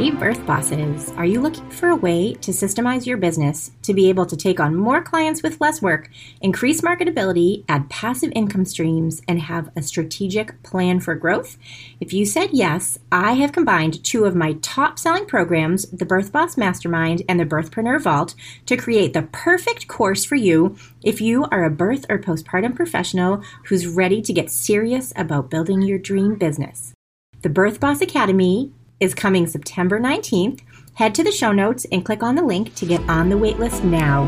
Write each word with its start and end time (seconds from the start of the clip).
Hey, 0.00 0.10
birth 0.10 0.46
bosses. 0.46 1.10
Are 1.18 1.26
you 1.26 1.42
looking 1.42 1.68
for 1.68 1.90
a 1.90 1.94
way 1.94 2.32
to 2.32 2.52
systemize 2.52 3.04
your 3.04 3.18
business 3.18 3.72
to 3.82 3.92
be 3.92 4.08
able 4.08 4.24
to 4.24 4.34
take 4.34 4.58
on 4.58 4.74
more 4.74 5.02
clients 5.02 5.42
with 5.42 5.60
less 5.60 5.82
work, 5.82 6.08
increase 6.40 6.80
marketability, 6.80 7.66
add 7.68 7.90
passive 7.90 8.32
income 8.34 8.64
streams, 8.64 9.20
and 9.28 9.42
have 9.42 9.68
a 9.76 9.82
strategic 9.82 10.62
plan 10.62 11.00
for 11.00 11.14
growth? 11.14 11.58
If 12.00 12.14
you 12.14 12.24
said 12.24 12.48
yes, 12.54 12.98
I 13.12 13.32
have 13.32 13.52
combined 13.52 14.02
two 14.02 14.24
of 14.24 14.34
my 14.34 14.54
top 14.62 14.98
selling 14.98 15.26
programs, 15.26 15.84
the 15.90 16.06
Birth 16.06 16.32
Boss 16.32 16.56
Mastermind 16.56 17.20
and 17.28 17.38
the 17.38 17.44
Birthpreneur 17.44 18.00
Vault, 18.00 18.34
to 18.64 18.78
create 18.78 19.12
the 19.12 19.28
perfect 19.32 19.86
course 19.86 20.24
for 20.24 20.36
you 20.36 20.76
if 21.04 21.20
you 21.20 21.44
are 21.50 21.64
a 21.64 21.70
birth 21.70 22.06
or 22.08 22.18
postpartum 22.18 22.74
professional 22.74 23.42
who's 23.66 23.86
ready 23.86 24.22
to 24.22 24.32
get 24.32 24.50
serious 24.50 25.12
about 25.14 25.50
building 25.50 25.82
your 25.82 25.98
dream 25.98 26.36
business. 26.36 26.94
The 27.42 27.50
Birth 27.50 27.80
Boss 27.80 28.00
Academy 28.00 28.72
is 29.00 29.14
coming 29.14 29.46
September 29.46 29.98
19th. 29.98 30.60
Head 30.94 31.14
to 31.14 31.24
the 31.24 31.32
show 31.32 31.50
notes 31.50 31.86
and 31.90 32.04
click 32.04 32.22
on 32.22 32.34
the 32.34 32.42
link 32.42 32.74
to 32.74 32.86
get 32.86 33.00
on 33.08 33.30
the 33.30 33.36
waitlist 33.36 33.82
now. 33.82 34.26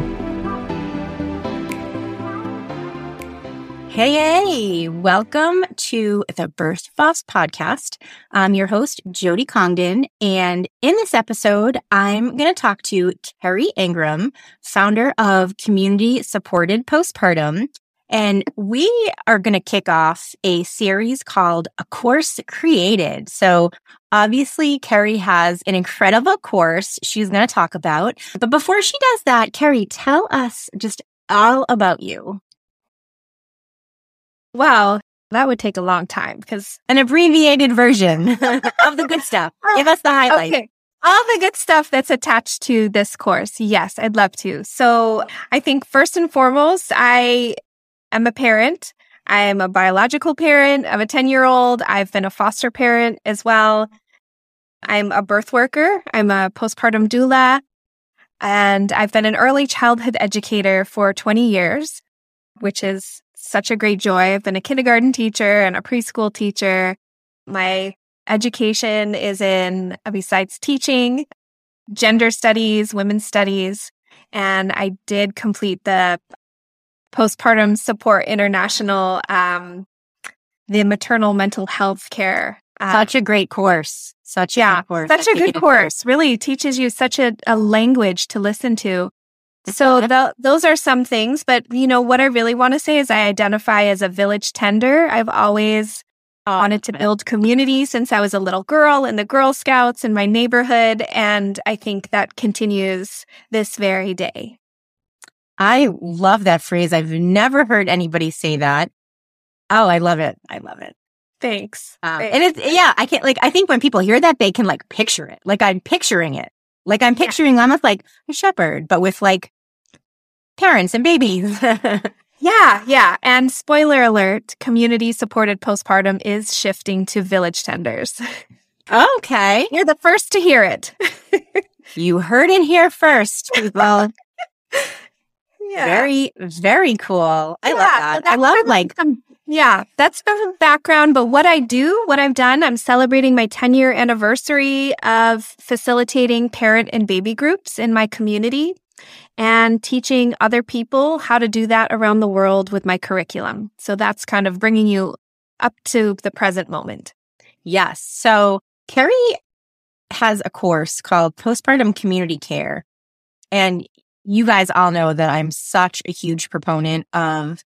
Hey, 3.93 4.15
hey, 4.15 4.89
welcome 4.89 5.67
to 5.77 6.25
the 6.35 6.49
Birth 6.49 6.89
Boss 6.97 7.23
podcast. 7.23 7.99
I'm 8.31 8.55
your 8.55 8.69
host, 8.69 9.03
Jody 9.11 9.45
Congdon. 9.45 10.07
And 10.19 10.67
in 10.81 10.95
this 10.95 11.13
episode, 11.13 11.79
I'm 11.91 12.39
going 12.39 12.55
to 12.55 12.59
talk 12.59 12.81
to 12.85 13.13
Kerry 13.43 13.71
Ingram, 13.77 14.33
founder 14.63 15.13
of 15.19 15.59
Community 15.59 16.23
Supported 16.23 16.87
Postpartum. 16.87 17.69
And 18.13 18.45
we 18.57 18.89
are 19.27 19.39
going 19.39 19.55
to 19.55 19.61
kick 19.61 19.89
off 19.89 20.35
a 20.45 20.63
series 20.65 21.23
called 21.23 21.69
A 21.79 21.85
Course 21.87 22.39
Created. 22.47 23.31
So 23.31 23.71
obviously, 24.13 24.79
Kerry 24.79 25.17
has 25.17 25.63
an 25.67 25.75
incredible 25.75 26.37
course 26.37 26.99
she's 27.03 27.31
going 27.31 27.47
to 27.47 27.53
talk 27.53 27.75
about. 27.75 28.19
But 28.39 28.51
before 28.51 28.83
she 28.83 28.99
does 29.01 29.23
that, 29.25 29.55
Kerry, 29.55 29.87
tell 29.87 30.29
us 30.31 30.69
just 30.77 31.01
all 31.31 31.65
about 31.71 32.03
you. 32.03 32.41
Wow, 34.53 35.01
that 35.31 35.49
would 35.49 35.59
take 35.59 35.79
a 35.79 35.83
long 35.83 36.07
time 36.07 36.39
because 36.39 36.79
an 36.91 36.99
abbreviated 36.99 37.73
version 37.73 38.29
of 38.29 38.97
the 38.97 39.07
good 39.09 39.23
stuff. 39.23 39.55
Give 39.77 39.89
us 39.89 40.03
the 40.03 40.11
highlights. 40.11 40.55
Okay. 40.55 40.69
All 41.03 41.25
the 41.35 41.41
good 41.41 41.57
stuff 41.57 41.91
that's 41.91 42.11
attached 42.11 42.63
to 42.65 42.91
this 42.91 43.17
course. 43.17 43.59
Yes, 43.59 43.99
I'd 43.99 44.15
love 44.15 44.33
to. 44.37 44.63
So 44.65 45.25
I 45.51 45.59
think 45.59 45.87
first 45.87 46.17
and 46.17 46.31
foremost, 46.31 46.93
I 46.95 47.57
am 48.13 48.27
a 48.27 48.33
parent. 48.33 48.93
I 49.27 49.41
am 49.43 49.61
a 49.61 49.69
biological 49.69 50.35
parent 50.35 50.87
of 50.87 51.01
a 51.01 51.07
10 51.07 51.29
year 51.29 51.45
old. 51.45 51.83
I've 51.83 52.13
been 52.13 52.25
a 52.25 52.31
foster 52.31 52.71
parent 52.71 53.19
as 53.25 53.45
well. 53.45 53.89
I'm 54.83 55.13
a 55.13 55.23
birth 55.23 55.53
worker. 55.53 56.03
I'm 56.13 56.31
a 56.31 56.51
postpartum 56.51 57.09
doula. 57.09 57.61
And 58.41 58.91
I've 58.93 59.13
been 59.13 59.25
an 59.25 59.37
early 59.37 59.67
childhood 59.67 60.17
educator 60.19 60.85
for 60.85 61.13
20 61.13 61.49
years, 61.49 62.03
which 62.59 62.83
is 62.83 63.23
such 63.37 63.71
a 63.71 63.77
great 63.77 64.01
joy. 64.01 64.35
I've 64.35 64.43
been 64.43 64.57
a 64.57 64.61
kindergarten 64.61 65.13
teacher 65.13 65.63
and 65.63 65.77
a 65.77 65.81
preschool 65.81 66.33
teacher. 66.33 66.97
My 67.47 67.95
education 68.29 69.15
is 69.15 69.41
in, 69.41 69.97
uh, 70.05 70.11
besides 70.11 70.59
teaching, 70.59 71.27
gender 71.93 72.31
studies, 72.31 72.93
women's 72.93 73.25
studies. 73.25 73.93
And 74.33 74.73
I 74.73 74.93
did 75.07 75.37
complete 75.37 75.85
the 75.85 76.19
Postpartum 77.13 77.79
Support 77.79 78.27
International, 78.27 79.21
um, 79.29 79.87
the 80.69 80.85
maternal 80.85 81.35
mental 81.35 81.67
health 81.67 82.09
care. 82.11 82.61
Uh, 82.81 82.93
such 82.93 83.15
a 83.15 83.21
great 83.21 83.51
course. 83.51 84.15
Such 84.23 84.57
yeah, 84.57 84.81
a 84.81 84.83
course. 84.83 85.09
Such 85.09 85.29
a 85.29 85.35
good 85.35 85.55
course. 85.55 86.07
Really 86.07 86.39
teaches 86.39 86.79
you 86.79 86.91
such 86.91 87.19
a, 87.19 87.37
a 87.47 87.57
language 87.57 88.29
to 88.29 88.41
listen 88.41 88.77
to. 88.77 89.11
So 89.67 90.33
those 90.39 90.65
are 90.65 90.75
some 90.75 91.05
things, 91.05 91.45
but 91.45 91.73
you 91.73 91.87
know 91.87 92.01
what 92.01 92.21
I 92.21 92.25
really 92.25 92.55
want 92.55 92.75
to 92.75 92.81
say 92.81 92.99
is 92.99 93.11
I 93.11 93.27
identify 93.27 93.85
as 93.85 94.03
a 94.03 94.09
village 94.09 94.53
tender. 94.53 95.07
I've 95.07 95.29
always 95.29 96.03
oh, 96.47 96.59
wanted 96.59 96.83
to 96.85 96.93
build 96.93 97.25
community 97.27 97.85
since 97.85 98.11
I 98.11 98.21
was 98.21 98.35
a 98.35 98.41
little 98.41 98.65
girl 98.65 99.05
in 99.05 99.17
the 99.17 99.25
Girl 99.25 99.53
Scouts 99.53 100.05
in 100.05 100.13
my 100.13 100.27
neighborhood, 100.27 101.03
and 101.13 101.61
I 101.65 101.77
think 101.77 102.11
that 102.11 102.35
continues 102.35 103.25
this 103.53 103.77
very 103.77 104.15
day. 104.15 104.59
I 105.63 105.89
love 106.01 106.45
that 106.45 106.61
phrase. 106.61 106.93
I've 106.93 107.13
never 107.13 107.65
heard 107.65 107.89
anybody 107.89 108.33
say 108.33 108.57
that. 108.57 108.91
Oh, 109.71 109.87
I 109.87 109.99
love 109.99 110.19
it. 110.19 110.37
I 110.51 110.59
love 110.59 110.81
it. 110.81 110.97
Thanks. 111.41 111.99
Um, 112.03 112.19
Thanks. 112.19 112.35
And 112.35 112.43
it's, 112.43 112.75
yeah, 112.75 112.93
I 112.97 113.07
can't 113.07 113.23
like, 113.23 113.39
I 113.43 113.51
think 113.51 113.69
when 113.69 113.79
people 113.79 114.01
hear 114.01 114.21
that, 114.21 114.41
they 114.41 114.51
can 114.51 114.67
like 114.67 114.89
picture 114.89 115.27
it. 115.27 115.39
Like 115.45 115.63
I'm 115.63 115.81
picturing 115.81 116.35
it. 116.35 116.51
Like 116.85 117.01
I'm 117.01 117.15
picturing 117.15 117.55
yeah. 117.55 117.63
almost 117.63 117.85
like 117.85 118.05
a 118.29 118.33
shepherd, 118.33 118.89
but 118.89 119.01
with 119.01 119.23
like 119.23 119.53
parents 120.57 120.95
and 120.95 121.05
babies. 121.05 121.63
yeah, 122.41 122.83
yeah. 122.85 123.17
And 123.23 123.53
spoiler 123.53 124.03
alert, 124.03 124.57
community 124.59 125.13
supported 125.13 125.61
postpartum 125.61 126.21
is 126.25 126.57
shifting 126.57 127.07
to 127.07 127.23
village 127.23 127.63
tenders. 127.63 128.21
Okay. 128.91 129.69
You're 129.73 129.85
the 129.85 129.99
first 130.01 130.33
to 130.33 130.41
hear 130.41 130.65
it. 130.65 130.93
you 131.95 132.19
heard 132.19 132.51
it 132.51 132.65
here 132.65 132.91
first. 132.91 133.51
Well, 133.77 134.13
yeah. 135.71 135.87
Very, 135.87 136.33
very 136.37 136.97
cool. 136.97 137.59
I 137.63 137.69
yeah, 137.69 137.75
love 137.75 137.79
that. 137.79 138.27
I 138.27 138.35
love 138.37 138.67
like, 138.67 138.99
um, 138.99 139.23
yeah, 139.47 139.85
that's 139.97 140.23
the 140.23 140.55
background. 140.61 141.15
But 141.15 141.27
what 141.27 141.47
I 141.47 141.61
do, 141.61 142.03
what 142.07 142.19
I've 142.19 142.35
done, 142.35 142.63
I'm 142.63 142.77
celebrating 142.77 143.35
my 143.35 143.47
10 143.47 143.75
year 143.75 143.93
anniversary 143.93 144.95
of 145.03 145.45
facilitating 145.61 146.49
parent 146.49 146.91
and 146.93 147.07
baby 147.07 147.35
groups 147.35 147.79
in 147.79 147.93
my 147.93 148.07
community 148.07 148.75
and 149.39 149.83
teaching 149.83 150.35
other 150.41 150.63
people 150.63 151.19
how 151.19 151.39
to 151.39 151.49
do 151.49 151.67
that 151.67 151.93
around 151.93 152.21
the 152.21 152.29
world 152.29 152.71
with 152.71 152.85
my 152.85 152.99
curriculum. 152.99 153.71
So 153.79 153.97
that's 153.97 154.25
kind 154.25 154.47
of 154.47 154.59
bringing 154.59 154.87
you 154.87 155.17
up 155.61 155.75
to 155.87 156.17
the 156.23 156.31
present 156.31 156.69
moment. 156.69 157.15
Yes. 157.65 158.01
So 158.01 158.61
Kerry 158.89 159.13
has 160.11 160.43
a 160.45 160.51
course 160.51 161.01
called 161.01 161.37
Postpartum 161.37 161.95
Community 161.95 162.39
Care. 162.39 162.85
And 163.51 163.87
you 164.25 164.47
guys 164.47 164.71
all 164.71 164.91
know 164.91 165.13
that 165.13 165.31
I'm 165.31 165.51
such 165.51 166.03
a 166.07 166.13
huge 166.13 166.51
proponent 166.51 167.07
of 167.13 167.63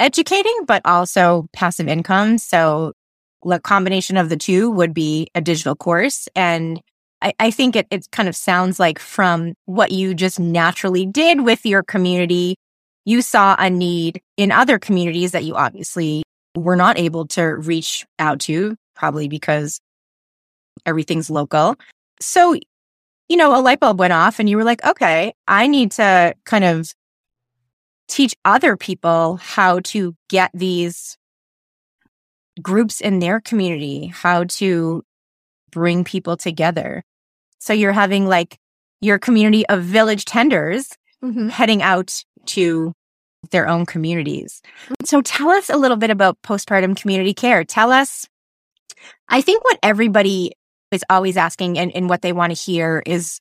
educating, 0.00 0.64
but 0.66 0.82
also 0.84 1.46
passive 1.52 1.88
income. 1.88 2.38
So 2.38 2.92
the 3.44 3.60
combination 3.60 4.16
of 4.16 4.28
the 4.28 4.36
two 4.36 4.70
would 4.70 4.94
be 4.94 5.28
a 5.34 5.40
digital 5.40 5.74
course. 5.74 6.28
And 6.34 6.80
I, 7.20 7.32
I 7.38 7.50
think 7.50 7.76
it, 7.76 7.86
it 7.90 8.10
kind 8.10 8.28
of 8.28 8.36
sounds 8.36 8.80
like 8.80 8.98
from 8.98 9.54
what 9.66 9.92
you 9.92 10.14
just 10.14 10.40
naturally 10.40 11.06
did 11.06 11.42
with 11.42 11.64
your 11.64 11.82
community, 11.82 12.56
you 13.04 13.22
saw 13.22 13.56
a 13.58 13.70
need 13.70 14.20
in 14.36 14.52
other 14.52 14.78
communities 14.78 15.32
that 15.32 15.44
you 15.44 15.54
obviously 15.54 16.22
were 16.56 16.76
not 16.76 16.98
able 16.98 17.26
to 17.28 17.42
reach 17.42 18.04
out 18.18 18.40
to, 18.40 18.76
probably 18.94 19.28
because 19.28 19.80
everything's 20.84 21.30
local. 21.30 21.76
So 22.20 22.56
you 23.28 23.36
know, 23.36 23.58
a 23.58 23.60
light 23.60 23.80
bulb 23.80 23.98
went 23.98 24.12
off 24.12 24.38
and 24.38 24.48
you 24.48 24.56
were 24.56 24.64
like, 24.64 24.84
okay, 24.84 25.34
I 25.48 25.66
need 25.66 25.92
to 25.92 26.34
kind 26.44 26.64
of 26.64 26.92
teach 28.08 28.34
other 28.44 28.76
people 28.76 29.36
how 29.36 29.80
to 29.80 30.14
get 30.28 30.50
these 30.52 31.16
groups 32.60 33.00
in 33.00 33.20
their 33.20 33.40
community, 33.40 34.08
how 34.08 34.44
to 34.44 35.02
bring 35.70 36.04
people 36.04 36.36
together. 36.36 37.02
So 37.58 37.72
you're 37.72 37.92
having 37.92 38.26
like 38.26 38.58
your 39.00 39.18
community 39.18 39.66
of 39.68 39.82
village 39.82 40.24
tenders 40.24 40.90
mm-hmm. 41.24 41.48
heading 41.48 41.82
out 41.82 42.22
to 42.46 42.92
their 43.50 43.68
own 43.68 43.86
communities. 43.86 44.62
So 45.04 45.22
tell 45.22 45.50
us 45.50 45.70
a 45.70 45.76
little 45.76 45.96
bit 45.96 46.10
about 46.10 46.40
postpartum 46.42 46.96
community 46.96 47.34
care. 47.34 47.64
Tell 47.64 47.90
us, 47.90 48.28
I 49.28 49.40
think 49.40 49.64
what 49.64 49.78
everybody 49.82 50.52
is 50.92 51.04
always 51.10 51.36
asking 51.36 51.78
and, 51.78 51.90
and 51.94 52.08
what 52.08 52.22
they 52.22 52.32
want 52.32 52.54
to 52.54 52.60
hear 52.60 53.02
is 53.06 53.40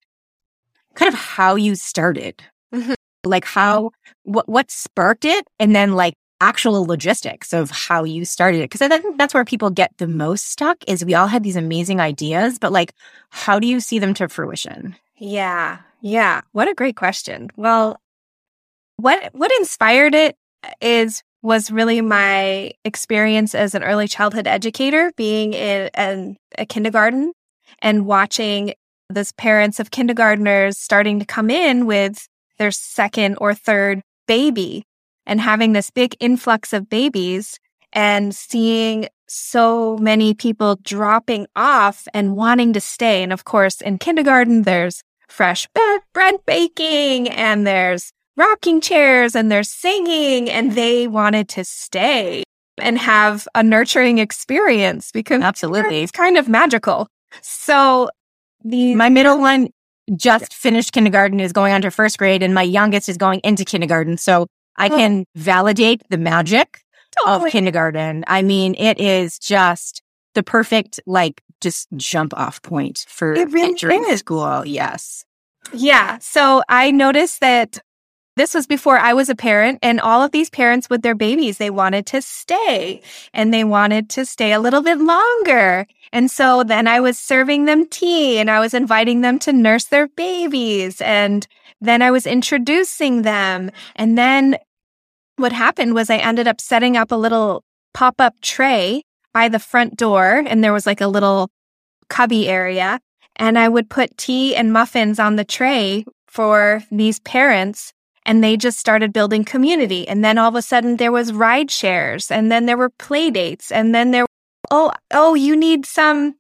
kind 0.95 1.13
of 1.13 1.19
how 1.19 1.56
you 1.56 1.75
started. 1.75 2.42
Mm-hmm. 2.74 2.94
Like 3.24 3.45
how, 3.45 3.92
what, 4.24 4.50
what 4.50 4.71
sparked 4.71 5.25
it? 5.25 5.45
And 5.59 5.75
then 5.75 5.94
like 5.94 6.15
actual 6.39 6.86
logistics 6.86 7.53
of 7.53 7.69
how 7.69 8.03
you 8.03 8.25
started 8.25 8.62
it. 8.62 8.71
Cause 8.71 8.81
I 8.81 8.88
think 8.88 9.18
that's 9.18 9.33
where 9.33 9.45
people 9.45 9.69
get 9.69 9.95
the 9.98 10.07
most 10.07 10.50
stuck 10.50 10.77
is 10.88 11.06
we 11.06 11.13
all 11.13 11.27
had 11.27 11.44
these 11.44 11.56
amazing 11.56 12.00
ideas, 12.00 12.57
but 12.57 12.71
like, 12.71 12.94
how 13.30 13.59
do 13.59 13.68
you 13.68 13.80
see 13.80 14.00
them 14.00 14.13
to 14.15 14.27
fruition? 14.27 14.95
Yeah. 15.18 15.80
Yeah. 16.01 16.42
What 16.51 16.68
a 16.68 16.74
great 16.74 16.95
question. 16.95 17.51
Well, 17.56 18.01
what, 18.98 19.33
what 19.36 19.51
inspired 19.59 20.15
it 20.15 20.36
is 20.81 21.21
was 21.44 21.71
really 21.71 22.01
my 22.01 22.71
experience 22.86 23.56
as 23.56 23.75
an 23.75 23.83
early 23.83 24.07
childhood 24.07 24.48
educator, 24.48 25.12
being 25.15 25.53
in, 25.53 25.89
in 25.98 26.38
a 26.57 26.65
kindergarten 26.65 27.33
and 27.79 28.06
watching 28.06 28.73
this 29.09 29.31
parents 29.31 29.79
of 29.79 29.91
kindergarteners 29.91 30.75
starting 30.75 31.19
to 31.19 31.25
come 31.25 31.50
in 31.50 31.85
with 31.85 32.27
their 32.57 32.71
second 32.71 33.38
or 33.39 33.53
third 33.53 34.01
baby 34.27 34.83
and 35.25 35.41
having 35.41 35.73
this 35.73 35.89
big 35.89 36.15
influx 36.19 36.73
of 36.73 36.89
babies 36.89 37.59
and 37.94 38.33
seeing 38.33 39.07
so 39.27 39.97
many 39.97 40.33
people 40.33 40.77
dropping 40.83 41.47
off 41.56 42.07
and 42.13 42.35
wanting 42.35 42.73
to 42.73 42.81
stay. 42.81 43.23
And 43.23 43.33
of 43.33 43.44
course, 43.45 43.81
in 43.81 43.97
kindergarten, 43.97 44.63
there's 44.63 45.03
fresh 45.27 45.67
bread 46.13 46.38
baking 46.45 47.29
and 47.29 47.65
there's 47.65 48.12
rocking 48.35 48.81
chairs 48.81 49.35
and 49.35 49.51
they're 49.51 49.63
singing 49.63 50.50
and 50.50 50.74
they 50.74 51.07
wanted 51.07 51.47
to 51.50 51.63
stay 51.63 52.44
and 52.77 52.97
have 52.97 53.47
a 53.56 53.63
nurturing 53.63 54.17
experience 54.17 55.12
because 55.12 55.41
absolutely 55.41 56.01
it's 56.01 56.12
kind 56.12 56.38
of 56.38 56.50
magical. 56.50 57.07
So 57.41 58.09
the 58.63 58.95
my 58.95 59.09
middle 59.09 59.39
one 59.39 59.69
just 60.15 60.53
finished 60.53 60.91
kindergarten 60.91 61.39
is 61.39 61.53
going 61.53 61.73
on 61.73 61.81
to 61.83 61.91
first 61.91 62.17
grade 62.17 62.43
and 62.43 62.53
my 62.53 62.63
youngest 62.63 63.07
is 63.07 63.17
going 63.17 63.39
into 63.43 63.63
kindergarten. 63.63 64.17
So 64.17 64.47
I 64.77 64.89
can 64.89 65.25
validate 65.35 66.01
the 66.09 66.17
magic 66.17 66.79
totally. 67.17 67.47
of 67.47 67.51
kindergarten. 67.51 68.23
I 68.27 68.41
mean, 68.41 68.75
it 68.75 68.99
is 68.99 69.37
just 69.37 70.01
the 70.33 70.43
perfect, 70.43 70.99
like, 71.05 71.41
just 71.59 71.87
jump 71.95 72.33
off 72.35 72.61
point 72.61 73.05
for 73.07 73.33
it 73.33 73.51
really 73.51 73.69
entering 73.69 74.05
is. 74.09 74.19
school. 74.19 74.65
Yes. 74.65 75.23
Yeah. 75.73 76.17
So 76.19 76.63
I 76.69 76.91
noticed 76.91 77.41
that 77.41 77.79
this 78.41 78.55
was 78.55 78.65
before 78.65 78.97
I 78.97 79.13
was 79.13 79.29
a 79.29 79.35
parent 79.35 79.77
and 79.83 80.01
all 80.01 80.23
of 80.23 80.31
these 80.31 80.49
parents 80.49 80.89
with 80.89 81.03
their 81.03 81.13
babies, 81.13 81.59
they 81.59 81.69
wanted 81.69 82.07
to 82.07 82.23
stay 82.23 82.99
and 83.35 83.53
they 83.53 83.63
wanted 83.63 84.09
to 84.09 84.25
stay 84.25 84.51
a 84.51 84.59
little 84.59 84.81
bit 84.81 84.97
longer. 84.97 85.85
And 86.11 86.31
so 86.31 86.63
then 86.63 86.88
I 86.88 87.01
was 87.01 87.19
serving 87.19 87.65
them 87.65 87.85
tea 87.88 88.39
and 88.39 88.49
I 88.49 88.59
was 88.59 88.73
inviting 88.73 89.21
them 89.21 89.38
to 89.45 89.53
nurse 89.53 89.83
their 89.83 90.07
babies 90.07 91.01
and 91.01 91.47
then 91.81 92.01
I 92.01 92.09
was 92.09 92.25
introducing 92.25 93.21
them. 93.21 93.69
And 93.95 94.17
then 94.17 94.57
what 95.35 95.51
happened 95.51 95.93
was 95.93 96.09
I 96.09 96.17
ended 96.17 96.47
up 96.47 96.59
setting 96.59 96.97
up 96.97 97.11
a 97.11 97.15
little 97.15 97.63
pop 97.93 98.19
up 98.19 98.33
tray 98.41 99.03
by 99.35 99.49
the 99.49 99.59
front 99.59 99.97
door 99.97 100.43
and 100.47 100.63
there 100.63 100.73
was 100.73 100.88
like 100.88 101.01
a 101.01 101.07
little 101.07 101.51
cubby 102.09 102.49
area. 102.49 103.01
And 103.35 103.59
I 103.59 103.69
would 103.69 103.88
put 103.88 104.17
tea 104.17 104.55
and 104.55 104.73
muffins 104.73 105.19
on 105.19 105.35
the 105.35 105.45
tray 105.45 106.05
for 106.25 106.81
these 106.89 107.19
parents 107.19 107.93
and 108.25 108.44
they 108.44 108.57
just 108.57 108.79
started 108.79 109.13
building 109.13 109.44
community. 109.44 110.07
And 110.07 110.23
then 110.23 110.38
all 110.38 110.50
of 110.50 110.56
a 110.56 110.62
sudden 110.62 110.97
there 110.97 111.12
was 111.12 111.33
ride 111.33 111.71
shares 111.71 112.29
and 112.29 112.51
then 112.51 112.65
there 112.65 112.77
were 112.77 112.89
play 112.89 113.31
dates 113.31 113.71
and 113.71 113.94
then 113.95 114.12
there, 114.12 114.25
oh, 114.69 114.91
oh, 115.12 115.33
you 115.33 115.56
need 115.56 115.85
some 115.85 116.35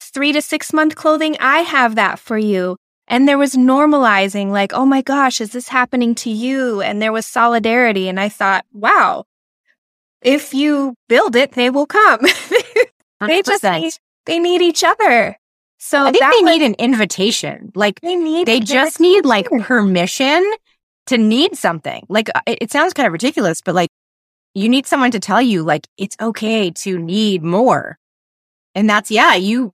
three 0.00 0.32
to 0.32 0.42
six 0.42 0.72
month 0.72 0.94
clothing. 0.94 1.36
I 1.40 1.58
have 1.60 1.94
that 1.96 2.18
for 2.18 2.38
you. 2.38 2.76
And 3.06 3.28
there 3.28 3.36
was 3.36 3.54
normalizing, 3.54 4.50
like, 4.50 4.72
oh 4.72 4.86
my 4.86 5.02
gosh, 5.02 5.40
is 5.40 5.52
this 5.52 5.68
happening 5.68 6.14
to 6.16 6.30
you? 6.30 6.80
And 6.80 7.02
there 7.02 7.12
was 7.12 7.26
solidarity. 7.26 8.08
And 8.08 8.18
I 8.18 8.30
thought, 8.30 8.64
wow, 8.72 9.24
if 10.22 10.54
you 10.54 10.94
build 11.08 11.36
it, 11.36 11.52
they 11.52 11.68
will 11.68 11.84
come. 11.84 12.20
they 13.20 13.42
just 13.42 13.62
need, 13.62 13.92
they 14.24 14.38
need 14.38 14.62
each 14.62 14.82
other. 14.82 15.38
So 15.76 16.06
I 16.06 16.12
think 16.12 16.22
they 16.22 16.42
was, 16.42 16.58
need 16.58 16.62
an 16.62 16.74
invitation. 16.78 17.72
Like 17.74 18.00
they 18.00 18.16
need, 18.16 18.46
they 18.46 18.60
just 18.60 19.00
need 19.00 19.26
like 19.26 19.50
permission 19.50 20.50
to 21.06 21.18
need 21.18 21.56
something. 21.56 22.04
Like 22.08 22.30
uh, 22.34 22.40
it, 22.46 22.58
it 22.62 22.70
sounds 22.70 22.92
kind 22.92 23.06
of 23.06 23.12
ridiculous, 23.12 23.60
but 23.60 23.74
like 23.74 23.90
you 24.54 24.68
need 24.68 24.86
someone 24.86 25.10
to 25.10 25.20
tell 25.20 25.42
you 25.42 25.62
like 25.62 25.86
it's 25.96 26.16
okay 26.20 26.70
to 26.70 26.98
need 26.98 27.42
more. 27.42 27.98
And 28.74 28.88
that's 28.88 29.10
yeah, 29.10 29.34
you 29.34 29.72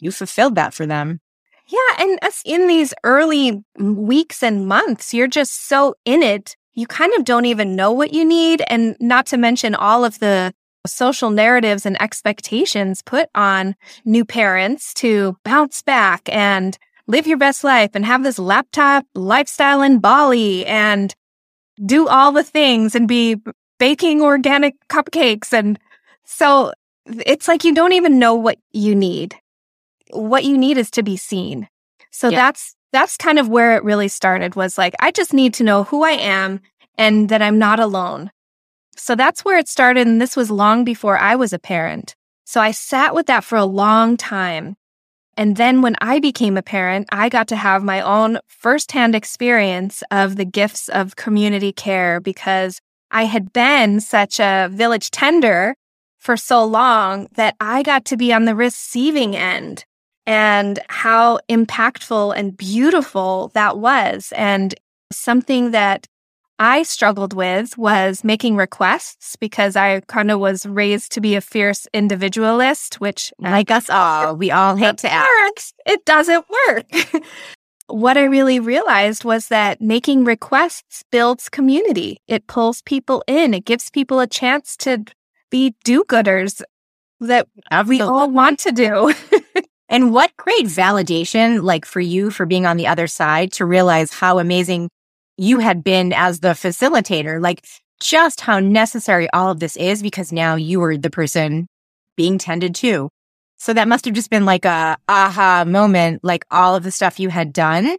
you 0.00 0.10
fulfilled 0.10 0.54
that 0.56 0.74
for 0.74 0.86
them. 0.86 1.20
Yeah. 1.66 1.78
And 1.98 2.18
in 2.44 2.66
these 2.66 2.92
early 3.04 3.64
weeks 3.78 4.42
and 4.42 4.66
months, 4.68 5.14
you're 5.14 5.26
just 5.26 5.66
so 5.66 5.94
in 6.04 6.22
it. 6.22 6.56
You 6.74 6.86
kind 6.86 7.12
of 7.14 7.24
don't 7.24 7.46
even 7.46 7.76
know 7.76 7.92
what 7.92 8.12
you 8.12 8.24
need. 8.24 8.62
And 8.68 8.96
not 9.00 9.26
to 9.26 9.36
mention 9.36 9.74
all 9.74 10.04
of 10.04 10.18
the 10.18 10.52
social 10.86 11.30
narratives 11.30 11.86
and 11.86 12.00
expectations 12.02 13.00
put 13.00 13.30
on 13.34 13.74
new 14.04 14.24
parents 14.24 14.92
to 14.94 15.36
bounce 15.44 15.80
back 15.80 16.28
and 16.30 16.76
live 17.06 17.26
your 17.26 17.38
best 17.38 17.64
life 17.64 17.90
and 17.94 18.04
have 18.04 18.22
this 18.22 18.38
laptop 18.38 19.06
lifestyle 19.14 19.82
in 19.82 19.98
Bali 19.98 20.64
and 20.66 21.14
do 21.84 22.08
all 22.08 22.32
the 22.32 22.44
things 22.44 22.94
and 22.94 23.08
be 23.08 23.36
baking 23.78 24.22
organic 24.22 24.74
cupcakes. 24.88 25.52
And 25.52 25.78
so 26.24 26.72
it's 27.06 27.48
like 27.48 27.64
you 27.64 27.74
don't 27.74 27.92
even 27.92 28.18
know 28.18 28.34
what 28.34 28.58
you 28.72 28.94
need 28.94 29.36
what 30.14 30.44
you 30.44 30.56
need 30.56 30.78
is 30.78 30.90
to 30.92 31.02
be 31.02 31.16
seen. 31.16 31.68
So 32.10 32.28
yeah. 32.28 32.38
that's 32.38 32.74
that's 32.92 33.16
kind 33.16 33.38
of 33.38 33.48
where 33.48 33.76
it 33.76 33.84
really 33.84 34.08
started 34.08 34.54
was 34.54 34.78
like 34.78 34.94
I 35.00 35.10
just 35.10 35.32
need 35.32 35.54
to 35.54 35.64
know 35.64 35.84
who 35.84 36.04
I 36.04 36.12
am 36.12 36.60
and 36.96 37.28
that 37.28 37.42
I'm 37.42 37.58
not 37.58 37.80
alone. 37.80 38.30
So 38.96 39.16
that's 39.16 39.44
where 39.44 39.58
it 39.58 39.68
started 39.68 40.06
and 40.06 40.20
this 40.20 40.36
was 40.36 40.50
long 40.50 40.84
before 40.84 41.18
I 41.18 41.34
was 41.34 41.52
a 41.52 41.58
parent. 41.58 42.14
So 42.44 42.60
I 42.60 42.70
sat 42.70 43.14
with 43.14 43.26
that 43.26 43.42
for 43.42 43.56
a 43.56 43.64
long 43.64 44.16
time. 44.16 44.76
And 45.36 45.56
then 45.56 45.82
when 45.82 45.96
I 46.00 46.20
became 46.20 46.56
a 46.56 46.62
parent, 46.62 47.08
I 47.10 47.28
got 47.28 47.48
to 47.48 47.56
have 47.56 47.82
my 47.82 48.00
own 48.00 48.38
firsthand 48.46 49.14
experience 49.14 50.02
of 50.10 50.36
the 50.36 50.44
gifts 50.44 50.88
of 50.88 51.16
community 51.16 51.72
care 51.72 52.20
because 52.20 52.80
I 53.10 53.24
had 53.24 53.52
been 53.52 54.00
such 54.00 54.40
a 54.40 54.68
village 54.72 55.10
tender 55.10 55.74
for 56.18 56.36
so 56.36 56.64
long 56.64 57.28
that 57.34 57.54
I 57.60 57.82
got 57.82 58.04
to 58.06 58.16
be 58.16 58.32
on 58.32 58.44
the 58.44 58.54
receiving 58.54 59.36
end 59.36 59.84
and 60.26 60.78
how 60.88 61.38
impactful 61.50 62.34
and 62.36 62.56
beautiful 62.56 63.50
that 63.54 63.78
was. 63.78 64.32
And 64.36 64.74
something 65.12 65.70
that 65.72 66.06
I 66.58 66.84
struggled 66.84 67.34
with 67.34 67.76
was 67.76 68.22
making 68.22 68.56
requests 68.56 69.36
because 69.36 69.74
I 69.74 70.00
kind 70.00 70.30
of 70.30 70.38
was 70.38 70.66
raised 70.66 71.12
to 71.12 71.20
be 71.20 71.34
a 71.34 71.40
fierce 71.40 71.86
individualist, 71.92 73.00
which, 73.00 73.32
like 73.40 73.70
us 73.70 73.90
all, 73.90 74.36
we 74.36 74.50
all 74.50 74.76
hate 74.76 74.98
to 74.98 75.12
ask. 75.12 75.74
It 75.84 76.04
doesn't 76.04 76.44
work. 76.68 76.86
what 77.88 78.16
I 78.16 78.24
really 78.24 78.60
realized 78.60 79.24
was 79.24 79.48
that 79.48 79.80
making 79.80 80.24
requests 80.24 81.02
builds 81.10 81.48
community. 81.48 82.18
It 82.28 82.46
pulls 82.46 82.82
people 82.82 83.24
in. 83.26 83.52
It 83.52 83.64
gives 83.64 83.90
people 83.90 84.20
a 84.20 84.26
chance 84.26 84.76
to 84.78 85.04
be 85.50 85.74
do-gooders 85.84 86.62
that 87.20 87.48
we 87.86 88.00
all 88.00 88.30
want 88.30 88.60
to 88.60 88.72
do. 88.72 89.12
And 89.88 90.12
what 90.12 90.36
great 90.36 90.64
validation, 90.64 91.62
like 91.62 91.84
for 91.84 92.00
you, 92.00 92.30
for 92.30 92.46
being 92.46 92.66
on 92.66 92.76
the 92.78 92.86
other 92.86 93.06
side 93.06 93.52
to 93.52 93.64
realize 93.64 94.12
how 94.12 94.38
amazing 94.38 94.88
you 95.36 95.58
had 95.58 95.82
been 95.82 96.12
as 96.12 96.40
the 96.40 96.48
facilitator, 96.48 97.40
like 97.40 97.64
just 98.00 98.40
how 98.40 98.60
necessary 98.60 99.28
all 99.30 99.50
of 99.50 99.60
this 99.60 99.76
is 99.76 100.02
because 100.02 100.32
now 100.32 100.54
you 100.56 100.80
were 100.80 100.96
the 100.96 101.10
person 101.10 101.66
being 102.16 102.38
tended 102.38 102.74
to. 102.76 103.08
So 103.56 103.72
that 103.72 103.88
must 103.88 104.04
have 104.04 104.14
just 104.14 104.30
been 104.30 104.44
like 104.44 104.64
a 104.64 104.96
aha 105.08 105.64
moment, 105.66 106.22
like 106.22 106.44
all 106.50 106.76
of 106.76 106.82
the 106.82 106.90
stuff 106.90 107.20
you 107.20 107.30
had 107.30 107.52
done. 107.52 107.96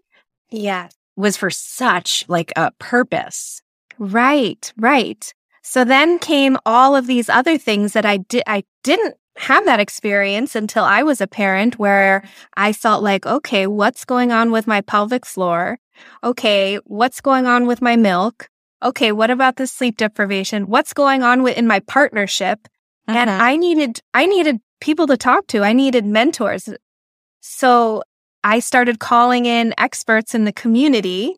Yeah. 0.51 0.89
Was 1.15 1.38
for 1.38 1.50
such 1.50 2.25
like 2.27 2.51
a 2.55 2.71
purpose. 2.79 3.62
Right, 3.98 4.71
right. 4.77 5.33
So 5.62 5.83
then 5.83 6.19
came 6.19 6.57
all 6.65 6.95
of 6.95 7.07
these 7.07 7.29
other 7.29 7.57
things 7.57 7.93
that 7.93 8.05
I 8.05 8.17
did 8.17 8.43
I 8.45 8.63
didn't 8.83 9.15
have 9.38 9.65
that 9.65 9.79
experience 9.79 10.55
until 10.55 10.83
I 10.83 11.03
was 11.03 11.19
a 11.19 11.27
parent 11.27 11.79
where 11.79 12.24
I 12.55 12.71
felt 12.71 13.03
like, 13.03 13.25
okay, 13.25 13.67
what's 13.67 14.05
going 14.05 14.31
on 14.31 14.51
with 14.51 14.67
my 14.67 14.81
pelvic 14.81 15.25
floor? 15.25 15.79
Okay, 16.23 16.77
what's 16.85 17.21
going 17.21 17.45
on 17.45 17.65
with 17.65 17.81
my 17.81 17.95
milk? 17.95 18.49
Okay, 18.83 19.11
what 19.11 19.29
about 19.29 19.55
the 19.55 19.67
sleep 19.67 19.97
deprivation? 19.97 20.67
What's 20.67 20.93
going 20.93 21.23
on 21.23 21.43
with 21.43 21.57
in 21.57 21.67
my 21.67 21.79
partnership? 21.79 22.67
Uh-huh. 23.07 23.17
And 23.17 23.29
I 23.29 23.55
needed 23.55 23.99
I 24.13 24.25
needed 24.25 24.59
people 24.81 25.07
to 25.07 25.17
talk 25.17 25.47
to. 25.47 25.63
I 25.63 25.73
needed 25.73 26.05
mentors. 26.05 26.69
So 27.41 28.03
I 28.43 28.59
started 28.59 28.99
calling 28.99 29.45
in 29.45 29.73
experts 29.77 30.35
in 30.35 30.45
the 30.45 30.53
community 30.53 31.35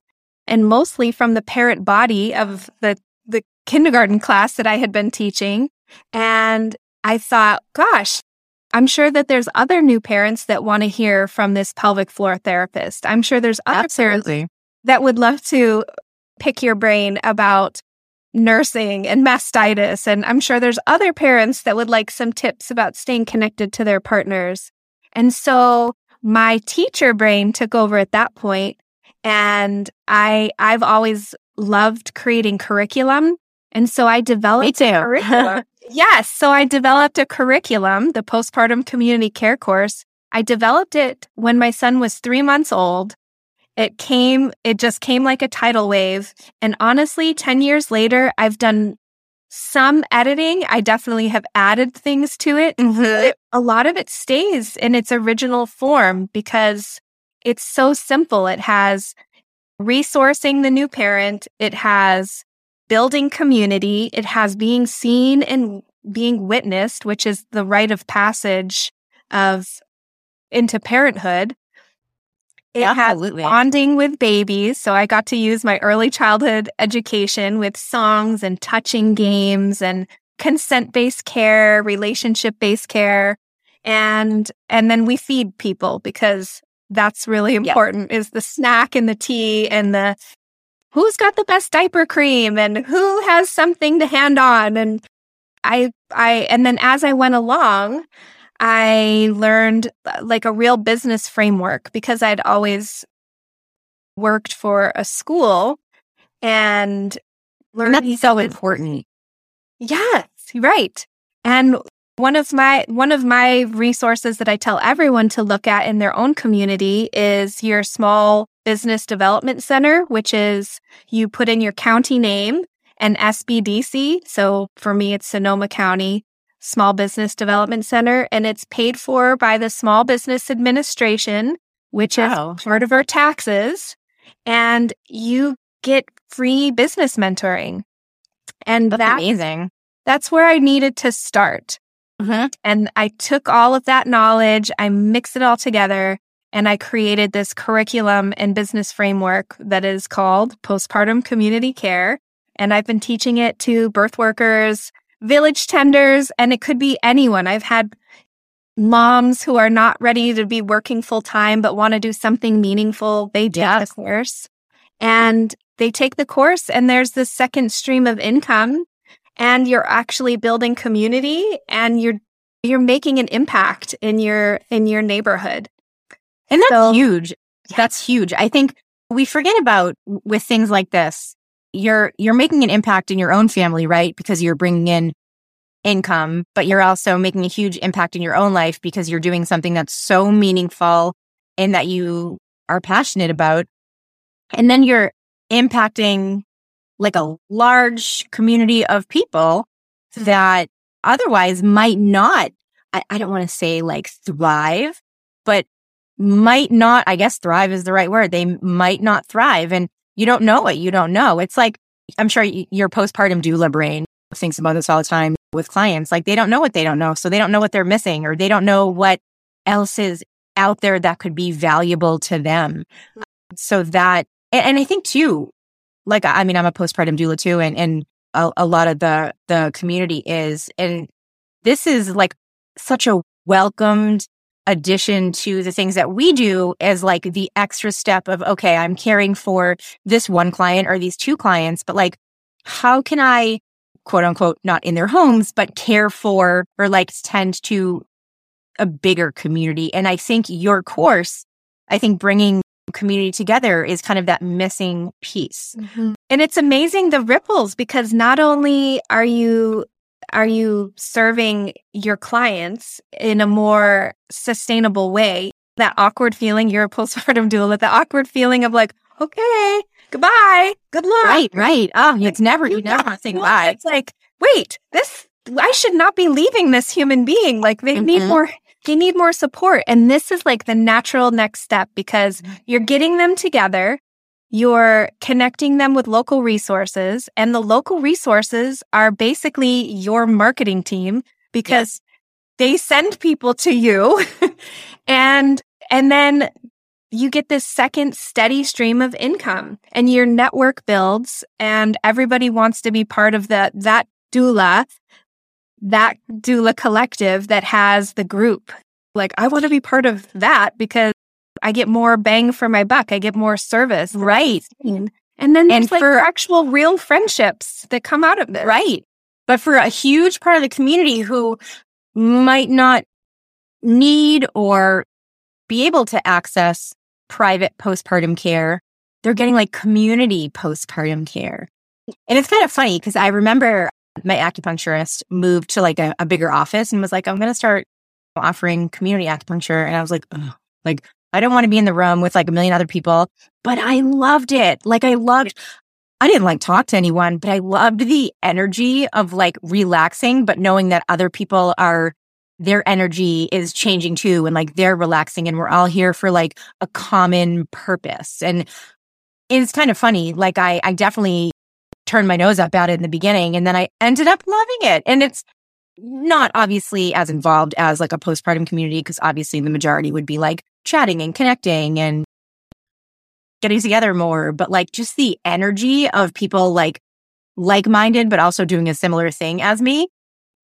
and 0.48 0.68
mostly 0.68 1.12
from 1.12 1.34
the 1.34 1.42
parent 1.42 1.86
body 1.86 2.34
of 2.34 2.70
the 2.82 2.98
the 3.26 3.44
kindergarten 3.66 4.20
class 4.20 4.54
that 4.54 4.68
I 4.68 4.78
had 4.78 4.92
been 4.92 5.12
teaching. 5.12 5.70
And 6.14 6.76
I 7.04 7.18
thought, 7.18 7.64
gosh, 7.74 8.22
I'm 8.74 8.88
sure 8.88 9.10
that 9.12 9.28
there's 9.28 9.48
other 9.56 9.82
new 9.82 10.02
parents 10.02 10.46
that 10.46 10.64
want 10.64 10.84
to 10.84 10.90
hear 10.90 11.28
from 11.28 11.54
this 11.54 11.74
pelvic 11.74 12.12
floor 12.12 12.38
therapist. 12.38 13.06
I'm 13.06 13.22
sure 13.22 13.40
there's 13.40 13.62
other 13.66 13.86
Absolutely. 13.86 14.34
parents 14.34 14.54
that 14.84 15.04
would 15.04 15.18
love 15.18 15.42
to 15.46 15.84
pick 16.40 16.62
your 16.62 16.76
brain 16.76 17.20
about 17.24 17.82
nursing 18.34 19.08
and 19.08 19.26
mastitis. 19.26 20.08
And 20.08 20.24
I'm 20.26 20.40
sure 20.40 20.60
there's 20.60 20.80
other 20.86 21.14
parents 21.14 21.64
that 21.64 21.76
would 21.76 21.90
like 21.90 22.12
some 22.12 22.32
tips 22.32 22.70
about 22.70 22.96
staying 22.96 23.26
connected 23.26 23.74
to 23.74 23.84
their 23.84 24.00
partners. 24.00 24.72
And 25.14 25.34
so 25.34 25.94
my 26.22 26.60
teacher 26.66 27.14
brain 27.14 27.54
took 27.54 27.74
over 27.74 27.98
at 27.98 28.12
that 28.12 28.36
point 28.36 28.78
and 29.24 29.90
I 30.08 30.52
I've 30.60 30.84
always 30.84 31.34
loved 31.58 32.14
creating 32.14 32.58
curriculum. 32.60 33.36
And 33.72 33.90
so 33.90 34.08
I 34.08 34.22
developed 34.22 34.80
Me 34.80 34.88
too. 34.88 34.92
curriculum 34.94 35.64
Yes. 35.90 36.30
So 36.30 36.52
I 36.52 36.66
developed 36.66 37.18
a 37.18 37.26
curriculum, 37.26 38.12
the 38.12 38.24
postpartum 38.24 38.86
community 38.86 39.30
care 39.30 39.58
course. 39.58 40.04
I 40.32 40.42
developed 40.42 40.96
it 40.96 41.28
when 41.36 41.58
my 41.58 41.72
son 41.72 42.00
was 42.00 42.16
three 42.16 42.42
months 42.42 42.72
old. 42.72 43.16
It 43.78 43.98
came, 43.98 44.52
it 44.64 44.78
just 44.78 45.02
came 45.02 45.24
like 45.24 45.42
a 45.42 45.48
tidal 45.48 45.88
wave. 45.90 46.34
And 46.62 46.76
honestly, 46.80 47.34
10 47.34 47.62
years 47.62 47.92
later, 47.92 48.34
I've 48.38 48.58
done 48.58 48.98
some 49.50 50.04
editing. 50.12 50.64
I 50.70 50.82
definitely 50.82 51.30
have 51.30 51.46
added 51.56 51.94
things 51.94 52.38
to 52.40 52.58
it. 52.58 52.78
Mhm. 52.78 53.34
A 53.54 53.60
lot 53.62 53.86
of 53.86 53.98
it 53.98 54.10
stays 54.10 54.78
in 54.78 54.96
its 54.96 55.12
original 55.12 55.66
form 55.66 56.30
because 56.34 57.00
it's 57.46 57.64
so 57.64 57.94
simple. 57.94 58.48
It 58.48 58.60
has 58.62 59.16
resourcing 59.82 60.64
the 60.64 60.72
new 60.72 60.88
parent, 60.88 61.48
it 61.60 61.74
has 61.76 62.44
building 62.88 63.30
community, 63.30 64.10
it 64.14 64.26
has 64.26 64.56
being 64.56 64.88
seen 64.88 65.44
and 65.44 65.84
being 66.12 66.48
witnessed, 66.48 67.06
which 67.06 67.26
is 67.26 67.46
the 67.52 67.66
rite 67.66 67.92
of 67.92 68.08
passage 68.08 68.92
of 69.32 69.68
into 70.52 70.80
parenthood. 70.80 71.56
It 72.74 72.86
has 72.86 73.14
Absolutely. 73.14 73.44
bonding 73.44 73.96
with 73.96 74.20
babies. 74.20 74.80
So 74.80 74.94
I 74.94 75.06
got 75.06 75.26
to 75.28 75.36
use 75.36 75.64
my 75.64 75.80
early 75.80 76.10
childhood 76.10 76.70
education 76.80 77.60
with 77.60 77.76
songs 77.76 78.44
and 78.44 78.62
touching 78.62 79.16
games 79.16 79.82
and 79.82 80.08
consent 80.38 80.94
based 80.94 81.26
care, 81.26 81.82
relationship 81.82 82.56
based 82.60 82.88
care. 82.88 83.38
And, 83.84 84.52
and 84.70 84.92
then 84.92 85.06
we 85.06 85.18
feed 85.18 85.58
people 85.58 86.00
because 86.00 86.62
that's 86.90 87.28
really 87.28 87.56
important 87.56 88.12
is 88.12 88.30
the 88.30 88.42
snack 88.42 88.96
and 88.96 89.10
the 89.10 89.16
tea 89.16 89.68
and 89.70 89.94
the 89.94 90.16
who's 90.98 91.16
got 91.16 91.36
the 91.36 91.46
best 91.46 91.72
diaper 91.72 92.08
cream 92.08 92.58
and 92.58 92.80
who 92.80 93.22
has 93.28 93.50
something 93.50 94.00
to 94.00 94.08
hand 94.08 94.40
on. 94.40 94.76
And 94.76 95.06
I, 95.64 95.92
I, 96.12 96.48
and 96.50 96.66
then 96.66 96.80
as 96.82 97.04
I 97.04 97.14
went 97.14 97.36
along, 97.36 98.04
I 98.60 99.30
learned 99.32 99.92
uh, 100.06 100.22
like 100.24 100.46
a 100.46 100.52
real 100.52 100.76
business 100.76 101.30
framework 101.30 101.92
because 101.92 102.24
I'd 102.24 102.42
always 102.42 103.06
worked 104.16 104.56
for 104.56 104.92
a 104.96 105.06
school 105.06 105.78
and 106.42 107.16
And 107.76 107.94
that's 107.94 108.20
so 108.20 108.40
important. 108.40 109.06
Yes, 109.78 110.28
right. 110.56 111.06
And 111.44 111.78
one 112.16 112.36
of 112.36 112.52
my 112.52 112.86
one 112.88 113.12
of 113.12 113.24
my 113.24 113.62
resources 113.62 114.40
that 114.40 114.50
I 114.50 114.56
tell 114.56 114.80
everyone 114.82 115.30
to 115.30 115.44
look 115.44 115.68
at 115.68 115.86
in 115.86 116.00
their 116.00 116.16
own 116.16 116.34
community 116.34 117.10
is 117.14 117.62
your 117.62 117.84
small 117.84 118.48
business 118.68 119.06
development 119.06 119.64
center, 119.64 120.04
which 120.10 120.34
is 120.34 120.82
you 121.10 121.30
put 121.30 121.48
in 121.48 121.62
your 121.62 121.72
county 121.72 122.20
name 122.20 122.66
and 122.98 123.18
SBDC. 123.18 124.20
So 124.28 124.68
for 124.76 124.94
me 124.94 125.14
it's 125.14 125.26
Sonoma 125.26 125.70
County 125.70 126.26
Small 126.60 126.92
Business 126.92 127.34
Development 127.34 127.86
Center 127.86 128.28
and 128.30 128.46
it's 128.46 128.66
paid 128.70 129.00
for 129.00 129.38
by 129.38 129.58
the 129.58 129.70
Small 129.70 130.04
Business 130.04 130.52
Administration, 130.52 131.56
which 131.92 132.18
Wow. 132.18 132.56
is 132.58 132.64
part 132.66 132.84
of 132.84 132.92
our 132.92 133.06
taxes, 133.06 133.96
and 134.46 134.92
you 135.08 135.56
get 135.82 136.04
free 136.28 136.70
business 136.70 137.16
mentoring. 137.16 137.84
And 138.66 138.92
That's 138.92 139.00
that 139.00 139.14
amazing. 139.14 139.70
that's 140.06 140.30
where 140.30 140.46
I 140.46 140.60
needed 140.60 140.98
to 140.98 141.14
start. 141.14 141.80
Mhm. 142.22 142.54
And 142.66 142.92
I 142.98 143.12
took 143.18 143.48
all 143.48 143.74
of 143.76 143.86
that 143.86 144.08
knowledge, 144.08 144.70
I 144.78 144.90
mixed 144.90 145.38
it 145.38 145.42
all 145.42 145.56
together, 145.56 146.18
and 146.54 146.68
I 146.68 146.78
created 146.78 147.32
this 147.32 147.54
curriculum 147.54 148.34
and 148.38 148.56
business 148.56 148.92
framework 148.92 149.56
that 149.60 149.86
is 149.86 150.08
called 150.08 150.62
Postpartum 150.62 151.24
Community 151.24 151.74
Care. 151.74 152.20
And 152.56 152.74
I've 152.74 152.86
been 152.86 153.00
teaching 153.00 153.38
it 153.38 153.60
to 153.60 153.90
birth 153.92 154.18
workers, 154.18 154.92
village 155.22 155.68
tenders, 155.68 156.32
and 156.38 156.52
it 156.54 156.62
could 156.62 156.80
be 156.80 156.98
anyone. 157.04 157.48
I've 157.48 157.64
had 157.64 157.96
moms 158.76 159.44
who 159.44 159.58
are 159.58 159.70
not 159.70 159.98
ready 160.00 160.34
to 160.34 160.46
be 160.46 160.62
working 160.62 161.02
full 161.02 161.22
time 161.22 161.62
but 161.62 161.76
want 161.76 161.94
to 161.94 162.00
do 162.00 162.14
something 162.14 162.62
meaningful. 162.62 163.32
They 163.34 163.50
take 163.50 163.56
Yes. 163.58 163.90
the 163.90 163.96
course 163.96 164.50
and 165.00 165.54
they 165.78 165.92
take 165.92 166.16
the 166.16 166.26
course, 166.26 166.70
and 166.72 166.90
there's 166.90 167.12
this 167.12 167.30
second 167.30 167.72
stream 167.72 168.08
of 168.08 168.20
income 168.20 168.86
and 169.38 169.68
you're 169.68 169.88
actually 169.88 170.36
building 170.36 170.76
community 170.76 171.60
and 171.70 172.02
you're 172.02 172.20
you're 172.64 172.80
making 172.80 173.20
an 173.20 173.28
impact 173.28 173.94
in 174.02 174.20
your 174.20 174.60
in 174.70 174.88
your 174.88 175.02
neighborhood. 175.02 175.70
And 176.50 176.62
that's 176.62 176.70
So- 176.70 176.94
huge. 176.94 177.34
That's 177.76 178.06
huge. 178.06 178.32
I 178.34 178.48
think 178.48 178.76
we 179.10 179.26
forget 179.26 179.58
about 179.60 179.96
with 180.06 180.44
things 180.44 180.70
like 180.70 180.90
this. 180.92 181.36
You're 181.74 182.14
you're 182.18 182.34
making 182.34 182.64
an 182.64 182.70
impact 182.70 183.12
in 183.12 183.20
your 183.20 183.34
own 183.34 183.50
family, 183.50 183.88
right? 183.88 184.16
Because 184.16 184.42
you're 184.42 184.56
bringing 184.56 184.88
in 184.88 185.14
income, 185.84 186.46
but 186.56 186.66
you're 186.66 186.82
also 186.82 187.18
making 187.18 187.44
a 187.46 187.50
huge 187.50 187.78
impact 187.78 188.16
in 188.16 188.22
your 188.22 188.36
own 188.36 188.54
life 188.54 188.80
because 188.82 189.10
you're 189.10 189.20
doing 189.20 189.46
something 189.46 189.74
that's 189.74 189.94
so 189.94 190.32
meaningful 190.32 191.14
and 191.58 191.76
that 191.76 191.88
you 191.88 192.38
are 192.70 192.82
passionate 192.82 193.30
about. 193.32 193.66
And 194.52 194.70
then 194.70 194.84
you're 194.84 195.12
impacting 195.52 196.44
like 197.00 197.16
a 197.16 197.36
large 197.50 198.30
community 198.32 198.86
of 198.86 199.08
people 199.08 199.66
that 200.16 200.70
otherwise 201.04 201.62
might 201.64 201.98
not, 202.00 202.52
I, 202.94 203.04
I 203.10 203.18
don't 203.18 203.30
want 203.30 203.48
to 203.48 203.54
say 203.56 203.82
like 203.82 204.10
thrive, 204.26 205.00
but 205.46 205.66
might 206.18 206.72
not, 206.72 207.04
I 207.08 207.16
guess 207.16 207.38
thrive 207.38 207.72
is 207.72 207.84
the 207.84 207.94
right 207.94 208.10
word. 208.10 208.32
They 208.32 208.46
might 208.46 209.02
not 209.02 209.26
thrive 209.28 209.72
and 209.72 209.88
you 210.16 210.26
don't 210.26 210.44
know 210.44 210.62
what 210.62 210.78
you 210.78 210.92
don't 210.92 211.14
know. 211.14 211.40
It's 211.40 211.58
like, 211.58 211.78
I'm 212.18 212.30
sure 212.30 212.44
your 212.44 212.90
postpartum 212.90 213.42
doula 213.42 213.72
brain 213.72 214.06
thinks 214.34 214.60
about 214.60 214.74
this 214.74 214.90
all 214.90 214.98
the 214.98 215.04
time 215.04 215.36
with 215.54 215.70
clients. 215.70 216.12
Like 216.12 216.26
they 216.26 216.36
don't 216.36 216.50
know 216.50 216.60
what 216.60 216.74
they 216.74 216.84
don't 216.84 217.00
know. 217.00 217.14
So 217.14 217.30
they 217.30 217.38
don't 217.38 217.52
know 217.52 217.60
what 217.60 217.72
they're 217.72 217.86
missing 217.86 218.26
or 218.26 218.36
they 218.36 218.48
don't 218.48 218.66
know 218.66 218.88
what 218.88 219.20
else 219.66 220.00
is 220.00 220.24
out 220.56 220.82
there 220.82 221.00
that 221.00 221.20
could 221.20 221.36
be 221.36 221.52
valuable 221.52 222.20
to 222.20 222.40
them. 222.40 222.84
So 223.56 223.84
that, 223.84 224.26
and, 224.52 224.66
and 224.66 224.80
I 224.80 224.84
think 224.84 225.04
too, 225.04 225.52
like, 226.06 226.26
I 226.26 226.44
mean, 226.44 226.58
I'm 226.58 226.66
a 226.66 226.72
postpartum 226.72 227.18
doula 227.18 227.38
too, 227.38 227.60
and, 227.60 227.78
and 227.78 228.06
a, 228.34 228.52
a 228.58 228.66
lot 228.66 228.88
of 228.88 229.00
the, 229.00 229.34
the 229.48 229.72
community 229.74 230.24
is, 230.26 230.70
and 230.78 231.08
this 231.64 231.86
is 231.86 232.16
like 232.16 232.34
such 232.78 233.08
a 233.08 233.22
welcomed 233.46 234.26
addition 234.68 235.32
to 235.32 235.64
the 235.64 235.72
things 235.72 235.96
that 235.96 236.12
we 236.12 236.34
do 236.34 236.76
as 236.80 237.04
like 237.04 237.24
the 237.24 237.50
extra 237.56 237.92
step 237.92 238.28
of, 238.28 238.44
okay, 238.44 238.76
I'm 238.76 238.96
caring 238.96 239.34
for 239.34 239.78
this 240.06 240.30
one 240.30 240.52
client 240.52 240.88
or 240.88 241.00
these 241.00 241.18
two 241.18 241.38
clients, 241.38 241.84
but 241.84 241.96
like, 241.96 242.18
how 242.66 243.02
can 243.02 243.20
I 243.20 243.60
quote 244.04 244.24
unquote, 244.24 244.60
not 244.64 244.84
in 244.84 244.96
their 244.96 245.08
homes, 245.08 245.52
but 245.52 245.76
care 245.76 246.10
for 246.10 246.66
or 246.78 246.90
like 246.90 247.12
tend 247.24 247.62
to 247.64 248.06
a 248.78 248.86
bigger 248.86 249.32
community? 249.32 249.94
And 249.94 250.08
I 250.08 250.18
think 250.18 250.46
your 250.50 250.84
course, 250.84 251.46
I 251.90 251.98
think 251.98 252.20
bringing 252.20 252.62
community 252.94 253.32
together 253.32 253.84
is 253.84 254.02
kind 254.02 254.18
of 254.20 254.26
that 254.28 254.42
missing 254.42 255.12
piece. 255.22 255.76
Mm-hmm. 255.78 256.14
And 256.30 256.42
it's 256.42 256.58
amazing 256.58 257.10
the 257.10 257.22
ripples 257.22 257.76
because 257.76 258.14
not 258.14 258.40
only 258.40 259.02
are 259.10 259.26
you 259.26 259.86
are 260.34 260.46
you 260.48 260.94
serving 260.98 261.74
your 261.94 262.18
clients 262.18 263.00
in 263.20 263.42
a 263.42 263.48
more 263.48 264.14
sustainable 264.32 265.12
way, 265.12 265.52
that 265.78 265.94
awkward 265.98 266.34
feeling, 266.36 266.70
you're 266.70 266.84
a 266.86 266.90
postpartum 266.90 267.50
doula, 267.54 267.80
the 267.80 267.88
awkward 267.88 268.28
feeling 268.28 268.64
of 268.66 268.74
like, 268.74 268.94
okay, 269.22 269.82
goodbye, 270.12 270.74
good 270.92 271.06
luck. 271.06 271.26
Right, 271.26 271.50
right. 271.54 271.90
Oh, 271.96 272.18
it's 272.20 272.40
never, 272.40 272.68
you 272.68 272.82
never 272.82 273.04
want 273.04 273.18
to 273.18 273.22
say 273.22 273.32
goodbye. 273.34 273.70
It's 273.70 273.86
like, 273.86 274.14
wait, 274.40 274.80
this 274.92 275.28
I 275.58 275.72
should 275.72 275.94
not 275.94 276.16
be 276.16 276.28
leaving 276.28 276.72
this 276.72 276.90
human 276.92 277.24
being. 277.24 277.62
Like 277.62 277.82
they 277.82 278.00
need 278.00 278.22
Mhm. 278.24 278.28
more 278.28 278.50
they 278.86 278.96
need 278.96 279.16
more 279.18 279.34
support. 279.34 279.84
And 279.88 280.10
this 280.10 280.32
is 280.32 280.46
like 280.46 280.64
the 280.66 280.76
natural 280.76 281.32
next 281.32 281.62
step 281.62 281.90
because 281.96 282.42
Mm-hmm. 282.42 282.54
you're 282.68 282.80
getting 282.80 283.18
them 283.18 283.36
together, 283.36 284.00
you're 284.50 285.10
connecting 285.22 285.78
them 285.78 285.94
with 285.94 286.08
local 286.08 286.42
resources, 286.44 287.30
and 287.36 287.54
the 287.54 287.62
local 287.62 288.00
resources 288.00 288.84
are 288.94 289.12
basically 289.12 289.92
your 289.92 290.26
marketing 290.26 290.84
team 290.84 291.24
because 291.52 292.02
they 292.58 292.78
send 292.78 293.20
people 293.20 293.54
to 293.54 293.72
you. 293.72 294.24
And 295.08 295.62
and 295.90 296.12
then 296.12 296.50
you 297.12 297.30
get 297.30 297.48
this 297.48 297.66
second 297.66 298.16
steady 298.16 298.64
stream 298.64 299.02
of 299.02 299.16
income 299.16 299.80
and 299.94 300.12
your 300.12 300.26
network 300.26 300.86
builds 300.86 301.46
and 301.60 301.96
everybody 302.04 302.50
wants 302.50 302.82
to 302.82 302.92
be 302.92 303.06
part 303.06 303.34
of 303.34 303.48
that 303.48 303.72
that 303.74 304.08
doula 304.34 304.86
that 305.82 306.18
doula 306.30 306.76
collective 306.76 307.48
that 307.48 307.64
has 307.64 308.14
the 308.14 308.26
group. 308.26 308.72
Like 309.16 309.34
i 309.38 309.48
want 309.48 309.64
to 309.64 309.70
be 309.70 309.80
part 309.80 310.06
of 310.06 310.28
that 310.34 310.78
because 310.78 311.14
i 311.68 311.72
get 311.72 311.88
more 311.88 312.18
bang 312.18 312.52
for 312.52 312.68
my 312.70 312.84
buck 312.84 313.12
i 313.12 313.20
get 313.20 313.36
more 313.36 313.58
service 313.58 314.16
Right, 314.16 314.64
and 314.84 315.56
then 315.56 315.70
And 315.72 315.92
like 315.92 316.00
for- 316.00 316.18
actual 316.20 316.66
real 316.66 316.98
friendships 316.98 317.86
that 317.90 318.04
come 318.04 318.24
out 318.24 318.40
of 318.42 318.48
this 318.54 318.66
right. 318.66 319.04
But 319.46 319.62
for 319.62 319.76
a 319.76 319.88
huge 319.88 320.40
part 320.42 320.56
of 320.58 320.62
the 320.62 320.68
community 320.78 321.20
who 321.20 321.58
might 322.16 322.70
not 322.70 323.04
need 323.82 324.46
or 324.56 325.06
be 325.70 325.86
able 325.86 326.06
to 326.06 326.26
access 326.28 326.94
private 327.30 327.74
postpartum 327.78 328.36
care, 328.36 328.82
they're 329.24 329.34
getting 329.34 329.54
like 329.56 329.72
community 329.72 330.50
postpartum 330.50 331.26
care. 331.28 331.68
And 332.28 332.38
it's 332.40 332.50
kind 332.50 332.64
of 332.66 332.72
funny 332.72 333.00
because 333.00 333.16
I 333.16 333.28
remember 333.28 333.90
my 334.24 334.36
acupuncturist 334.36 335.24
moved 335.30 335.70
to 335.72 335.82
like 335.82 336.00
a, 336.00 336.14
a 336.20 336.26
bigger 336.26 336.52
office 336.52 336.92
and 336.92 337.02
was 337.02 337.12
like, 337.12 337.28
I'm 337.28 337.38
going 337.38 337.50
to 337.52 337.56
start 337.56 337.86
offering 338.36 338.90
community 338.90 339.26
acupuncture. 339.28 339.86
And 339.86 339.96
I 339.96 340.02
was 340.02 340.12
like, 340.12 340.26
Ugh. 340.32 340.54
like, 340.86 341.08
I 341.38 341.40
don't 341.40 341.54
want 341.54 341.66
to 341.66 341.70
be 341.70 341.78
in 341.78 341.86
the 341.86 341.94
room 341.94 342.22
with 342.22 342.34
like 342.34 342.50
a 342.50 342.52
million 342.52 342.74
other 342.74 342.88
people, 342.88 343.30
but 343.64 343.78
I 343.78 344.02
loved 344.02 344.52
it. 344.52 344.86
Like 344.86 345.04
I 345.04 345.14
loved 345.14 345.54
I 346.20 346.28
didn't 346.28 346.46
like 346.46 346.60
talk 346.60 346.88
to 346.88 346.98
anyone, 346.98 347.38
but 347.38 347.52
I 347.52 347.60
loved 347.60 348.00
the 348.00 348.34
energy 348.42 349.08
of 349.10 349.34
like 349.34 349.58
relaxing, 349.62 350.46
but 350.46 350.58
knowing 350.58 350.90
that 350.90 351.04
other 351.08 351.30
people 351.30 351.76
are, 351.78 352.16
their 352.58 352.88
energy 352.90 353.48
is 353.52 353.72
changing 353.72 354.16
too. 354.16 354.48
And 354.48 354.56
like 354.56 354.74
they're 354.74 354.96
relaxing 354.96 355.48
and 355.48 355.58
we're 355.58 355.70
all 355.70 355.86
here 355.86 356.16
for 356.16 356.32
like 356.32 356.60
a 356.82 356.88
common 356.88 357.68
purpose. 357.70 358.42
And 358.42 358.68
it's 359.48 359.72
kind 359.72 359.92
of 359.92 359.98
funny. 359.98 360.34
Like 360.34 360.58
I, 360.58 360.82
I 360.84 360.94
definitely 360.94 361.52
turned 362.08 362.28
my 362.28 362.36
nose 362.36 362.58
up 362.58 362.74
at 362.74 362.90
it 362.90 362.94
in 362.94 363.04
the 363.04 363.10
beginning 363.10 363.56
and 363.56 363.68
then 363.68 363.76
I 363.76 363.90
ended 364.02 364.28
up 364.28 364.42
loving 364.48 364.78
it. 364.82 365.04
And 365.06 365.22
it's 365.22 365.44
not 366.00 366.50
obviously 366.56 367.14
as 367.14 367.30
involved 367.30 367.76
as 367.78 368.00
like 368.00 368.14
a 368.14 368.18
postpartum 368.18 368.66
community 368.66 369.00
because 369.00 369.20
obviously 369.22 369.60
the 369.60 369.70
majority 369.70 370.12
would 370.12 370.26
be 370.26 370.40
like 370.40 370.64
chatting 370.88 371.22
and 371.22 371.36
connecting 371.36 372.00
and 372.00 372.26
getting 373.62 373.82
together 373.82 374.14
more, 374.14 374.52
but 374.52 374.72
like 374.72 374.92
just 374.92 375.16
the 375.16 375.38
energy 375.46 376.10
of 376.10 376.34
people 376.34 376.74
like 376.74 377.00
like 377.56 377.88
minded, 377.88 378.30
but 378.30 378.40
also 378.40 378.66
doing 378.66 378.88
a 378.88 378.94
similar 378.94 379.32
thing 379.32 379.62
as 379.62 379.82
me, 379.82 380.08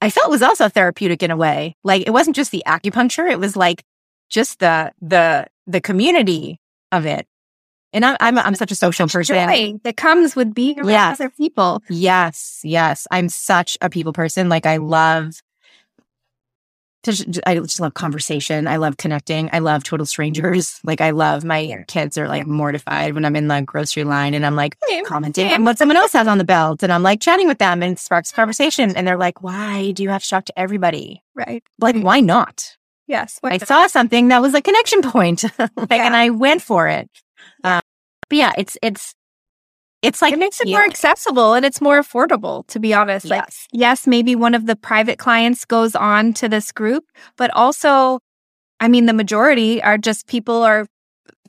I 0.01 0.09
felt 0.09 0.29
was 0.29 0.43
also 0.43 0.69
therapeutic 0.69 1.23
in 1.23 1.31
a 1.31 1.37
way. 1.37 1.75
Like 1.83 2.07
it 2.07 2.11
wasn't 2.11 2.35
just 2.35 2.51
the 2.51 2.63
acupuncture, 2.65 3.29
it 3.29 3.39
was 3.39 3.55
like 3.55 3.83
just 4.29 4.59
the, 4.59 4.91
the, 5.01 5.47
the 5.67 5.81
community 5.81 6.59
of 6.91 7.05
it. 7.05 7.27
And 7.93 8.03
I'm, 8.03 8.17
I'm, 8.19 8.37
I'm 8.39 8.55
such 8.55 8.71
a 8.71 8.75
social 8.75 9.07
person. 9.07 9.35
Joy 9.35 9.79
that 9.83 9.97
comes 9.97 10.35
with 10.35 10.53
being 10.53 10.79
around 10.79 10.89
yes. 10.89 11.19
other 11.19 11.29
people. 11.29 11.81
Yes. 11.89 12.59
Yes. 12.63 13.07
I'm 13.11 13.29
such 13.29 13.77
a 13.81 13.89
people 13.89 14.13
person. 14.13 14.49
Like 14.49 14.65
I 14.65 14.77
love 14.77 15.33
I 17.45 17.55
just 17.55 17.79
love 17.79 17.93
conversation. 17.93 18.67
I 18.67 18.77
love 18.77 18.97
connecting. 18.97 19.49
I 19.51 19.59
love 19.59 19.83
total 19.83 20.05
strangers. 20.05 20.79
Like 20.93 21.01
I 21.01 21.11
love 21.11 21.43
my 21.43 21.83
kids 21.87 22.17
are 22.17 22.27
like 22.27 22.45
mortified 22.45 23.13
when 23.13 23.25
I'm 23.25 23.35
in 23.35 23.47
the 23.47 23.61
grocery 23.61 24.03
line 24.03 24.33
and 24.33 24.45
I'm 24.45 24.55
like 24.55 24.77
commenting 25.05 25.51
on 25.51 25.63
what 25.63 25.77
someone 25.77 25.97
else 25.97 26.13
has 26.13 26.27
on 26.27 26.37
the 26.37 26.43
belt 26.43 26.83
and 26.83 26.91
I'm 26.91 27.03
like 27.03 27.21
chatting 27.21 27.47
with 27.47 27.57
them 27.57 27.81
and 27.81 27.97
sparks 27.97 28.31
conversation 28.31 28.95
and 28.95 29.07
they're 29.07 29.17
like, 29.17 29.41
"Why 29.41 29.91
do 29.91 30.03
you 30.03 30.09
have 30.09 30.23
to 30.23 30.29
talk 30.29 30.45
to 30.45 30.59
everybody?" 30.59 31.23
Right. 31.35 31.63
Like 31.79 31.95
why 31.95 32.19
not? 32.19 32.75
Yes. 33.07 33.39
I 33.43 33.57
saw 33.57 33.87
something 33.87 34.27
that 34.29 34.41
was 34.41 34.53
a 34.53 34.61
connection 34.61 35.01
point, 35.15 35.43
like, 35.59 35.69
yeah. 35.89 36.05
and 36.05 36.15
I 36.15 36.29
went 36.29 36.61
for 36.61 36.87
it. 36.87 37.09
Um, 37.63 37.81
but 38.29 38.37
yeah, 38.37 38.51
it's 38.57 38.77
it's 38.81 39.15
it's 40.03 40.21
like 40.21 40.33
it 40.33 40.39
makes 40.39 40.59
it 40.59 40.67
yeah. 40.67 40.77
more 40.77 40.85
accessible 40.85 41.53
and 41.53 41.65
it's 41.65 41.81
more 41.81 41.99
affordable 41.99 42.67
to 42.67 42.79
be 42.79 42.93
honest 42.93 43.25
yes. 43.25 43.31
like 43.31 43.49
yes 43.71 44.05
maybe 44.05 44.35
one 44.35 44.53
of 44.53 44.67
the 44.67 44.75
private 44.75 45.17
clients 45.17 45.65
goes 45.65 45.95
on 45.95 46.33
to 46.33 46.47
this 46.47 46.71
group 46.71 47.05
but 47.37 47.49
also 47.55 48.19
i 48.79 48.87
mean 48.87 49.07
the 49.07 49.13
majority 49.13 49.81
are 49.81 49.97
just 49.97 50.27
people 50.27 50.61
are 50.61 50.85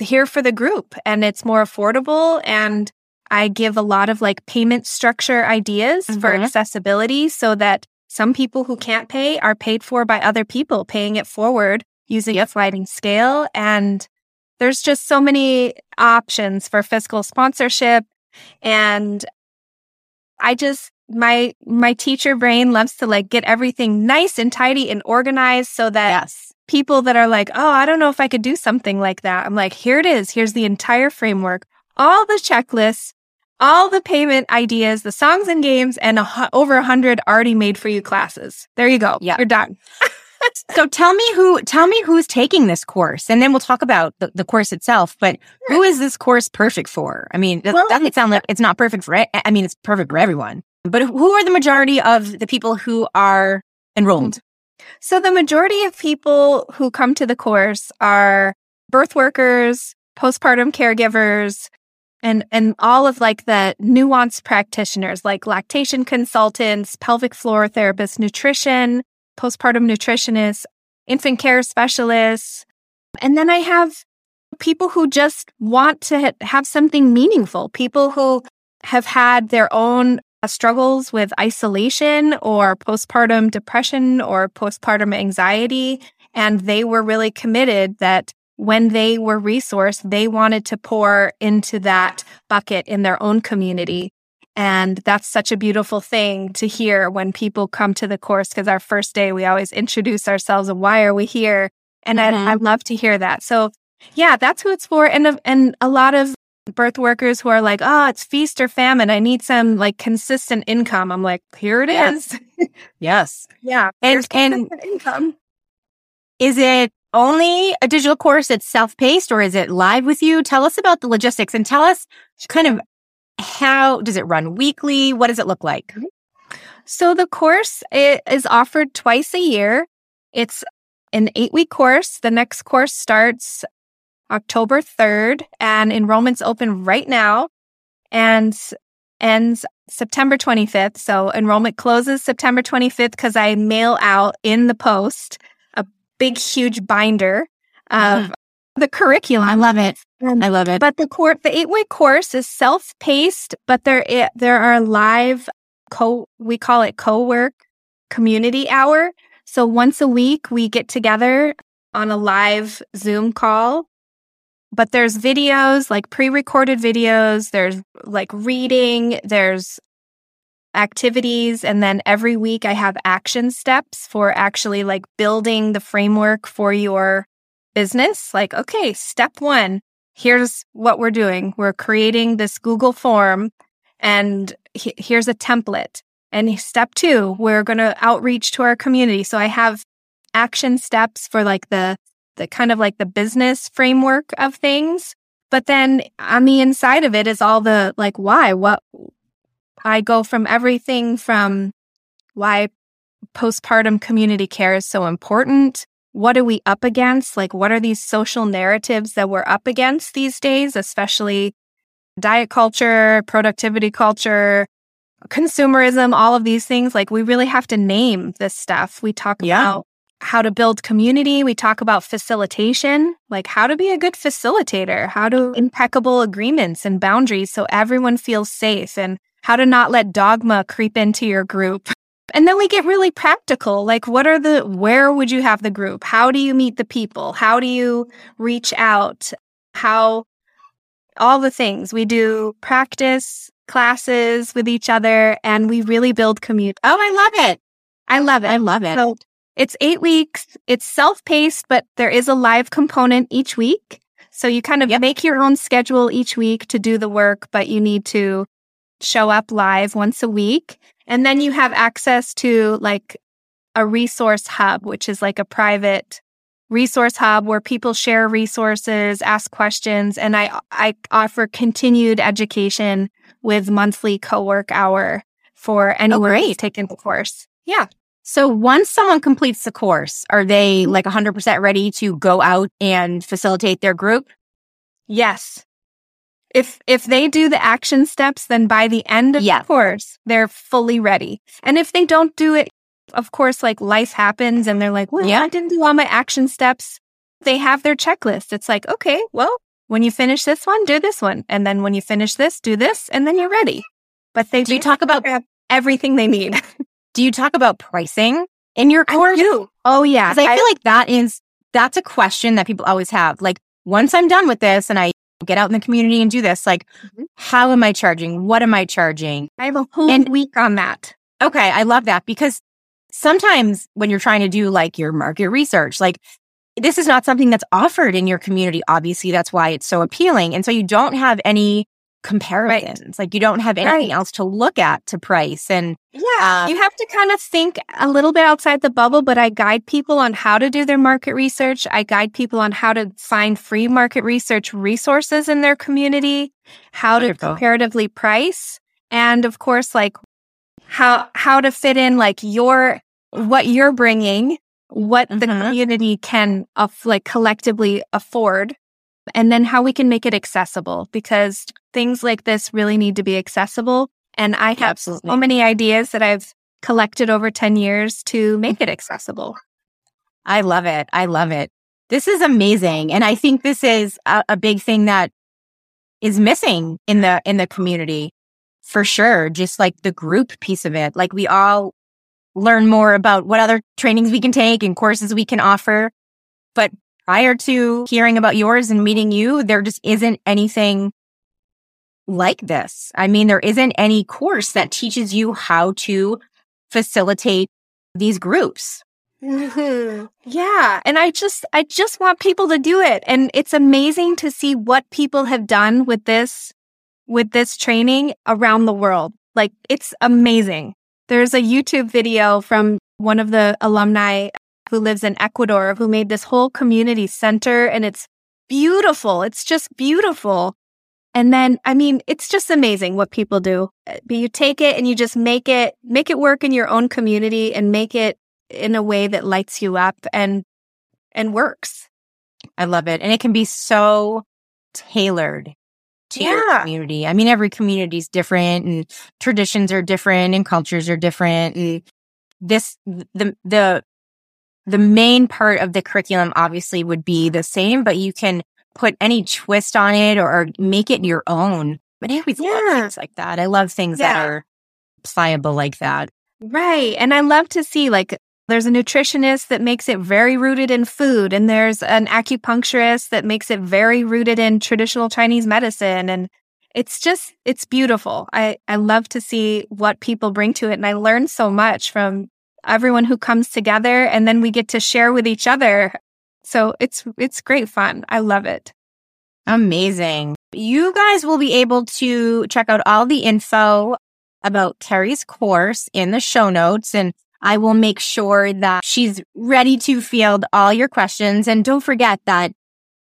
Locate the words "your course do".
308.91-309.69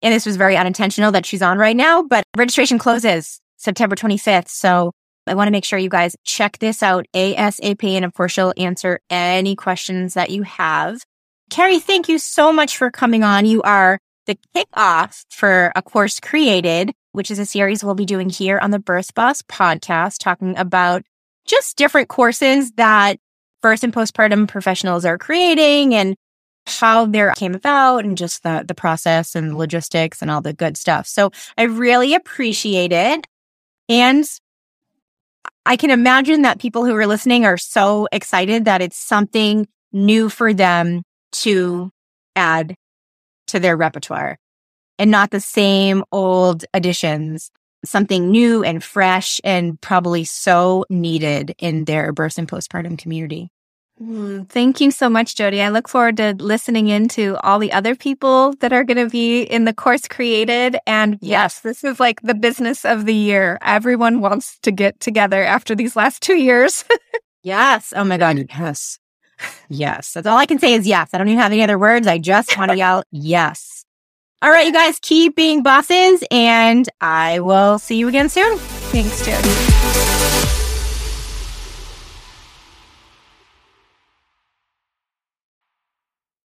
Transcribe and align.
and 0.01 0.13
this 0.13 0.25
was 0.25 0.35
very 0.35 0.57
unintentional 0.57 1.13
that 1.13 1.25
she's 1.25 1.41
on 1.41 1.57
right 1.57 1.75
now, 1.75 2.03
but 2.03 2.25
registration 2.35 2.77
closes 2.77 3.39
September 3.55 3.95
25th. 3.95 4.49
So 4.49 4.91
I 5.25 5.35
want 5.35 5.47
to 5.47 5.53
make 5.53 5.63
sure 5.63 5.79
you 5.79 5.89
guys 5.89 6.17
check 6.25 6.59
this 6.59 6.83
out 6.83 7.05
ASAP. 7.15 7.83
And 7.83 8.03
of 8.03 8.13
course, 8.13 8.33
she'll 8.33 8.53
answer 8.57 8.99
any 9.09 9.55
questions 9.55 10.15
that 10.15 10.29
you 10.29 10.43
have. 10.43 11.01
Kerry, 11.49 11.79
thank 11.79 12.09
you 12.09 12.17
so 12.19 12.51
much 12.51 12.77
for 12.77 12.89
coming 12.91 13.23
on. 13.23 13.45
You 13.45 13.61
are 13.61 13.99
the 14.25 14.37
kickoff 14.55 15.23
for 15.29 15.71
a 15.75 15.81
course 15.81 16.19
created. 16.19 16.93
which 17.15 17.31
is 17.31 17.39
a 17.39 17.45
series 17.45 17.81
we'll 17.81 17.95
be 17.95 18.05
doing 18.05 18.29
here 18.29 18.59
on 18.59 18.71
the 18.71 18.79
Birth 18.79 19.13
Boss 19.15 19.41
podcast, 19.41 20.17
talking 20.19 20.57
about 20.57 21.03
just 21.45 21.77
different 21.77 22.09
courses 22.09 22.73
that 22.73 23.19
birth 23.61 23.83
and 23.85 23.93
postpartum 23.93 24.49
professionals 24.49 25.05
are 25.05 25.17
creating 25.17 25.95
and 25.95 26.15
how 26.67 27.05
they 27.05 27.31
came 27.37 27.55
about 27.55 28.03
and 28.03 28.17
just 28.17 28.43
the, 28.43 28.65
the 28.67 28.75
process 28.75 29.33
and 29.33 29.57
logistics 29.57 30.21
and 30.21 30.29
all 30.29 30.41
the 30.41 30.51
good 30.51 30.75
stuff. 30.75 31.07
So 31.07 31.31
I 31.57 31.63
really 31.63 32.13
appreciate 32.15 32.91
it. 32.91 33.25
And 33.87 34.25
I 35.65 35.77
can 35.77 35.91
imagine 35.91 36.41
that 36.41 36.59
people 36.59 36.85
who 36.85 36.95
are 36.95 37.07
listening 37.07 37.45
are 37.45 37.57
so 37.57 38.09
excited 38.11 38.65
that 38.65 38.81
it's 38.81 38.97
something 38.97 39.67
new 39.93 40.27
for 40.29 40.53
them 40.53 41.03
to 41.41 41.91
add 42.35 42.75
to 43.47 43.59
their 43.59 43.77
repertoire 43.77 44.37
and 44.97 45.11
not 45.11 45.31
the 45.31 45.39
same 45.39 46.03
old 46.11 46.65
additions, 46.73 47.51
something 47.83 48.31
new 48.31 48.63
and 48.63 48.83
fresh 48.83 49.39
and 49.43 49.79
probably 49.81 50.23
so 50.23 50.85
needed 50.89 51.53
in 51.59 51.85
their 51.85 52.11
birth 52.11 52.37
and 52.37 52.47
postpartum 52.47 52.97
community. 52.97 53.49
Mm, 54.01 54.49
thank 54.49 54.81
you 54.81 54.91
so 54.91 55.09
much, 55.09 55.35
Jody. 55.35 55.61
I 55.61 55.69
look 55.69 55.87
forward 55.87 56.17
to 56.17 56.35
listening 56.37 56.89
into 56.89 57.37
all 57.43 57.59
the 57.59 57.71
other 57.71 57.95
people 57.95 58.53
that 58.59 58.73
are 58.73 58.83
going 58.83 58.97
to 58.97 59.09
be 59.09 59.43
in 59.43 59.63
the 59.63 59.73
course 59.73 60.05
created. 60.07 60.77
And 60.85 61.17
yes, 61.21 61.61
this 61.61 61.81
is 61.83 61.97
like 61.97 62.21
the 62.21 62.33
business 62.33 62.83
of 62.83 63.05
the 63.05 63.13
year. 63.13 63.57
Everyone 63.61 64.19
wants 64.19 64.59
to 64.63 64.71
get 64.71 64.99
together 64.99 65.41
after 65.41 65.75
these 65.75 65.95
last 65.95 66.21
two 66.21 66.35
years. 66.35 66.83
yes. 67.43 67.93
Oh 67.95 68.03
my 68.03 68.17
God. 68.17 68.45
Yes. 68.49 68.99
Yes. 69.69 70.13
That's 70.13 70.27
all 70.27 70.37
I 70.37 70.45
can 70.45 70.59
say 70.59 70.73
is 70.73 70.87
yes. 70.87 71.09
I 71.13 71.17
don't 71.17 71.27
even 71.27 71.39
have 71.39 71.51
any 71.51 71.63
other 71.63 71.79
words. 71.79 72.07
I 72.07 72.17
just 72.17 72.57
want 72.57 72.71
to 72.71 72.77
yell 72.77 73.03
yes. 73.11 73.85
All 74.41 74.51
right, 74.51 74.67
you 74.67 74.73
guys 74.73 74.99
keep 75.01 75.35
being 75.35 75.63
bosses 75.63 76.23
and 76.29 76.87
I 77.01 77.39
will 77.39 77.79
see 77.79 77.97
you 77.97 78.07
again 78.07 78.29
soon. 78.29 78.57
Thanks, 78.57 79.25
Jody. 79.25 80.64